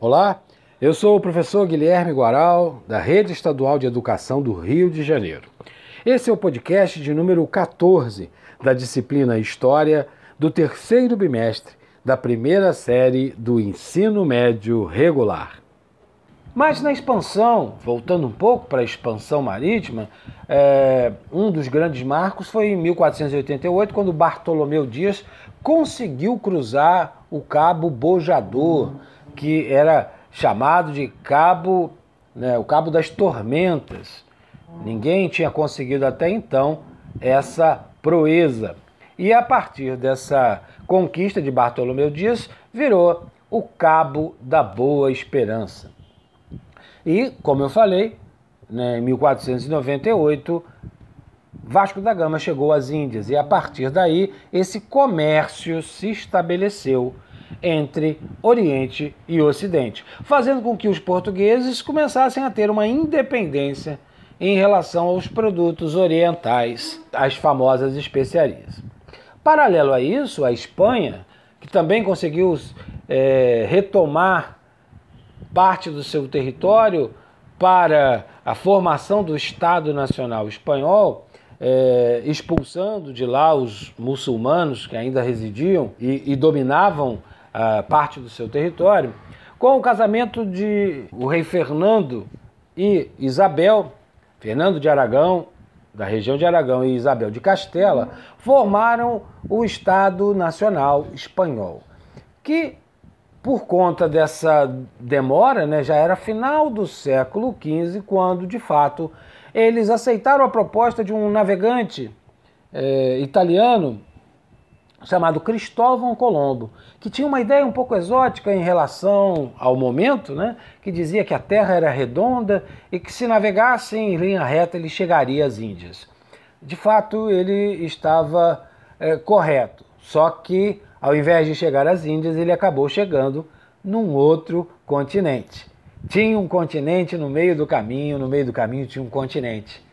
Olá, 0.00 0.42
eu 0.80 0.92
sou 0.92 1.16
o 1.16 1.20
professor 1.20 1.66
Guilherme 1.68 2.12
Guaral, 2.12 2.82
da 2.86 2.98
Rede 2.98 3.32
Estadual 3.32 3.78
de 3.78 3.86
Educação 3.86 4.42
do 4.42 4.52
Rio 4.52 4.90
de 4.90 5.04
Janeiro. 5.04 5.48
Esse 6.04 6.28
é 6.28 6.32
o 6.32 6.36
podcast 6.36 7.00
de 7.00 7.14
número 7.14 7.46
14 7.46 8.28
da 8.62 8.74
disciplina 8.74 9.38
História 9.38 10.08
do 10.36 10.50
terceiro 10.50 11.16
bimestre 11.16 11.74
da 12.04 12.16
primeira 12.16 12.72
série 12.72 13.30
do 13.38 13.60
ensino 13.60 14.24
médio 14.24 14.84
regular. 14.84 15.60
Mas 16.54 16.82
na 16.82 16.92
expansão, 16.92 17.74
voltando 17.82 18.26
um 18.26 18.32
pouco 18.32 18.66
para 18.66 18.80
a 18.80 18.84
expansão 18.84 19.40
marítima, 19.42 20.08
é, 20.48 21.12
um 21.32 21.50
dos 21.50 21.68
grandes 21.68 22.02
marcos 22.02 22.50
foi 22.50 22.66
em 22.66 22.76
1488, 22.76 23.94
quando 23.94 24.12
Bartolomeu 24.12 24.86
Dias 24.86 25.24
conseguiu 25.62 26.38
cruzar 26.38 27.24
o 27.30 27.40
Cabo 27.40 27.88
Bojador 27.88 28.92
que 29.34 29.72
era 29.72 30.12
chamado 30.30 30.92
de 30.92 31.08
Cabo, 31.22 31.92
né, 32.34 32.58
o 32.58 32.64
Cabo 32.64 32.90
das 32.90 33.08
Tormentas. 33.08 34.24
Ninguém 34.84 35.28
tinha 35.28 35.50
conseguido 35.50 36.04
até 36.04 36.28
então 36.28 36.80
essa 37.20 37.84
proeza. 38.02 38.76
E 39.16 39.32
a 39.32 39.42
partir 39.42 39.96
dessa 39.96 40.62
conquista 40.86 41.40
de 41.40 41.50
Bartolomeu 41.50 42.10
Dias, 42.10 42.50
virou 42.72 43.26
o 43.50 43.62
Cabo 43.62 44.34
da 44.40 44.62
Boa 44.62 45.12
Esperança. 45.12 45.92
E, 47.06 47.30
como 47.42 47.62
eu 47.62 47.68
falei, 47.68 48.18
né, 48.68 48.98
em 48.98 49.02
1498, 49.02 50.64
Vasco 51.66 52.00
da 52.00 52.12
Gama 52.12 52.38
chegou 52.38 52.72
às 52.72 52.90
Índias 52.90 53.30
e 53.30 53.36
a 53.36 53.44
partir 53.44 53.90
daí 53.90 54.34
esse 54.52 54.80
comércio 54.80 55.82
se 55.82 56.10
estabeleceu 56.10 57.14
entre 57.64 58.20
Oriente 58.42 59.14
e 59.26 59.40
Ocidente, 59.40 60.04
fazendo 60.22 60.60
com 60.60 60.76
que 60.76 60.86
os 60.86 60.98
portugueses 60.98 61.80
começassem 61.80 62.44
a 62.44 62.50
ter 62.50 62.70
uma 62.70 62.86
independência 62.86 63.98
em 64.38 64.56
relação 64.56 65.06
aos 65.06 65.26
produtos 65.26 65.94
orientais, 65.94 67.02
as 67.12 67.34
famosas 67.34 67.96
especiarias. 67.96 68.82
Paralelo 69.42 69.92
a 69.92 70.00
isso, 70.00 70.44
a 70.44 70.52
Espanha, 70.52 71.24
que 71.60 71.68
também 71.68 72.04
conseguiu 72.04 72.58
é, 73.08 73.66
retomar 73.68 74.58
parte 75.54 75.88
do 75.88 76.02
seu 76.02 76.28
território 76.28 77.14
para 77.58 78.26
a 78.44 78.54
formação 78.54 79.22
do 79.22 79.34
Estado 79.34 79.94
Nacional 79.94 80.48
Espanhol, 80.48 81.26
é, 81.60 82.20
expulsando 82.24 83.12
de 83.12 83.24
lá 83.24 83.54
os 83.54 83.94
muçulmanos 83.98 84.86
que 84.86 84.96
ainda 84.96 85.22
residiam 85.22 85.92
e, 85.98 86.32
e 86.32 86.36
dominavam 86.36 87.22
uh, 87.54 87.82
parte 87.84 88.20
do 88.20 88.28
seu 88.28 88.48
território, 88.48 89.14
com 89.58 89.76
o 89.76 89.80
casamento 89.80 90.44
de 90.44 91.04
o 91.12 91.26
rei 91.26 91.44
Fernando 91.44 92.26
e 92.76 93.10
Isabel, 93.18 93.92
Fernando 94.40 94.80
de 94.80 94.88
Aragão, 94.88 95.46
da 95.94 96.04
região 96.04 96.36
de 96.36 96.44
Aragão, 96.44 96.84
e 96.84 96.94
Isabel 96.94 97.30
de 97.30 97.40
Castela, 97.40 98.10
formaram 98.36 99.22
o 99.48 99.64
Estado 99.64 100.34
Nacional 100.34 101.06
Espanhol, 101.14 101.82
que 102.42 102.76
por 103.40 103.66
conta 103.66 104.08
dessa 104.08 104.66
demora, 104.98 105.66
né, 105.66 105.84
já 105.84 105.94
era 105.94 106.16
final 106.16 106.70
do 106.70 106.86
século 106.86 107.54
XV, 107.62 108.02
quando 108.06 108.46
de 108.46 108.58
fato 108.58 109.12
eles 109.54 109.90
aceitaram 109.90 110.46
a 110.46 110.48
proposta 110.48 111.04
de 111.04 111.12
um 111.12 111.30
navegante 111.30 112.10
eh, 112.72 113.20
italiano 113.20 114.00
chamado 115.04 115.40
Cristóvão 115.40 116.14
Colombo, 116.14 116.70
que 116.98 117.10
tinha 117.10 117.26
uma 117.26 117.40
ideia 117.40 117.64
um 117.64 117.72
pouco 117.72 117.94
exótica 117.94 118.52
em 118.52 118.62
relação 118.62 119.52
ao 119.58 119.76
momento, 119.76 120.34
né? 120.34 120.56
que 120.82 120.90
dizia 120.90 121.24
que 121.24 121.34
a 121.34 121.38
Terra 121.38 121.74
era 121.74 121.90
redonda 121.90 122.64
e 122.90 122.98
que 122.98 123.12
se 123.12 123.26
navegasse 123.26 123.96
em 123.96 124.16
linha 124.16 124.44
reta 124.44 124.76
ele 124.76 124.88
chegaria 124.88 125.46
às 125.46 125.58
Índias. 125.58 126.08
De 126.60 126.76
fato, 126.76 127.30
ele 127.30 127.84
estava 127.84 128.64
é, 128.98 129.16
correto, 129.16 129.84
só 129.98 130.30
que 130.30 130.80
ao 131.04 131.14
invés 131.14 131.46
de 131.46 131.54
chegar 131.54 131.86
às 131.86 132.06
Índias, 132.06 132.34
ele 132.34 132.50
acabou 132.50 132.88
chegando 132.88 133.46
num 133.84 134.14
outro 134.14 134.70
continente. 134.86 135.70
Tinha 136.08 136.38
um 136.38 136.48
continente 136.48 137.14
no 137.18 137.28
meio 137.28 137.54
do 137.54 137.66
caminho, 137.66 138.18
no 138.18 138.26
meio 138.26 138.46
do 138.46 138.54
caminho 138.54 138.86
tinha 138.86 139.02
um 139.02 139.10
continente. 139.10 139.84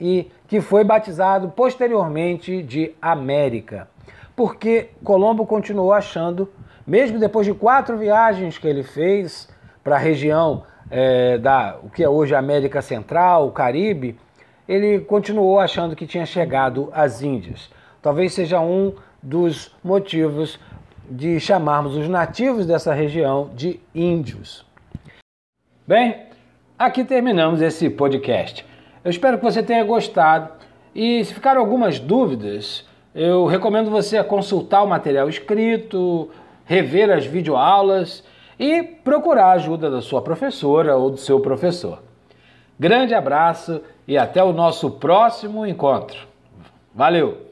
E 0.00 0.30
que 0.46 0.60
foi 0.60 0.84
batizado 0.84 1.48
posteriormente 1.48 2.62
de 2.62 2.92
América 3.02 3.88
porque 4.34 4.90
Colombo 5.04 5.46
continuou 5.46 5.92
achando, 5.92 6.48
mesmo 6.86 7.18
depois 7.18 7.46
de 7.46 7.54
quatro 7.54 7.96
viagens 7.96 8.58
que 8.58 8.66
ele 8.66 8.82
fez 8.82 9.48
para 9.82 9.96
a 9.96 9.98
região 9.98 10.64
é, 10.90 11.38
da 11.38 11.78
o 11.82 11.88
que 11.88 12.02
é 12.02 12.08
hoje 12.08 12.34
a 12.34 12.38
América 12.38 12.82
Central, 12.82 13.48
o 13.48 13.52
Caribe, 13.52 14.18
ele 14.68 15.00
continuou 15.00 15.58
achando 15.58 15.96
que 15.96 16.06
tinha 16.06 16.26
chegado 16.26 16.88
às 16.92 17.22
Índias. 17.22 17.70
Talvez 18.00 18.32
seja 18.32 18.60
um 18.60 18.94
dos 19.22 19.74
motivos 19.82 20.58
de 21.08 21.38
chamarmos 21.38 21.96
os 21.96 22.08
nativos 22.08 22.66
dessa 22.66 22.92
região 22.92 23.50
de 23.54 23.80
índios. 23.94 24.64
Bem, 25.86 26.26
aqui 26.78 27.04
terminamos 27.04 27.60
esse 27.60 27.90
podcast. 27.90 28.64
Eu 29.04 29.10
espero 29.10 29.38
que 29.38 29.44
você 29.44 29.62
tenha 29.62 29.84
gostado 29.84 30.50
e 30.94 31.24
se 31.24 31.34
ficaram 31.34 31.60
algumas 31.60 31.98
dúvidas, 31.98 32.86
eu 33.14 33.46
recomendo 33.46 33.90
você 33.90 34.16
a 34.16 34.24
consultar 34.24 34.82
o 34.82 34.88
material 34.88 35.28
escrito, 35.28 36.30
rever 36.64 37.10
as 37.10 37.26
videoaulas 37.26 38.24
e 38.58 38.82
procurar 38.82 39.46
a 39.46 39.52
ajuda 39.52 39.90
da 39.90 40.00
sua 40.00 40.22
professora 40.22 40.96
ou 40.96 41.10
do 41.10 41.16
seu 41.16 41.40
professor. 41.40 42.02
Grande 42.78 43.14
abraço 43.14 43.80
e 44.08 44.16
até 44.16 44.42
o 44.42 44.52
nosso 44.52 44.90
próximo 44.92 45.66
encontro. 45.66 46.18
Valeu! 46.94 47.51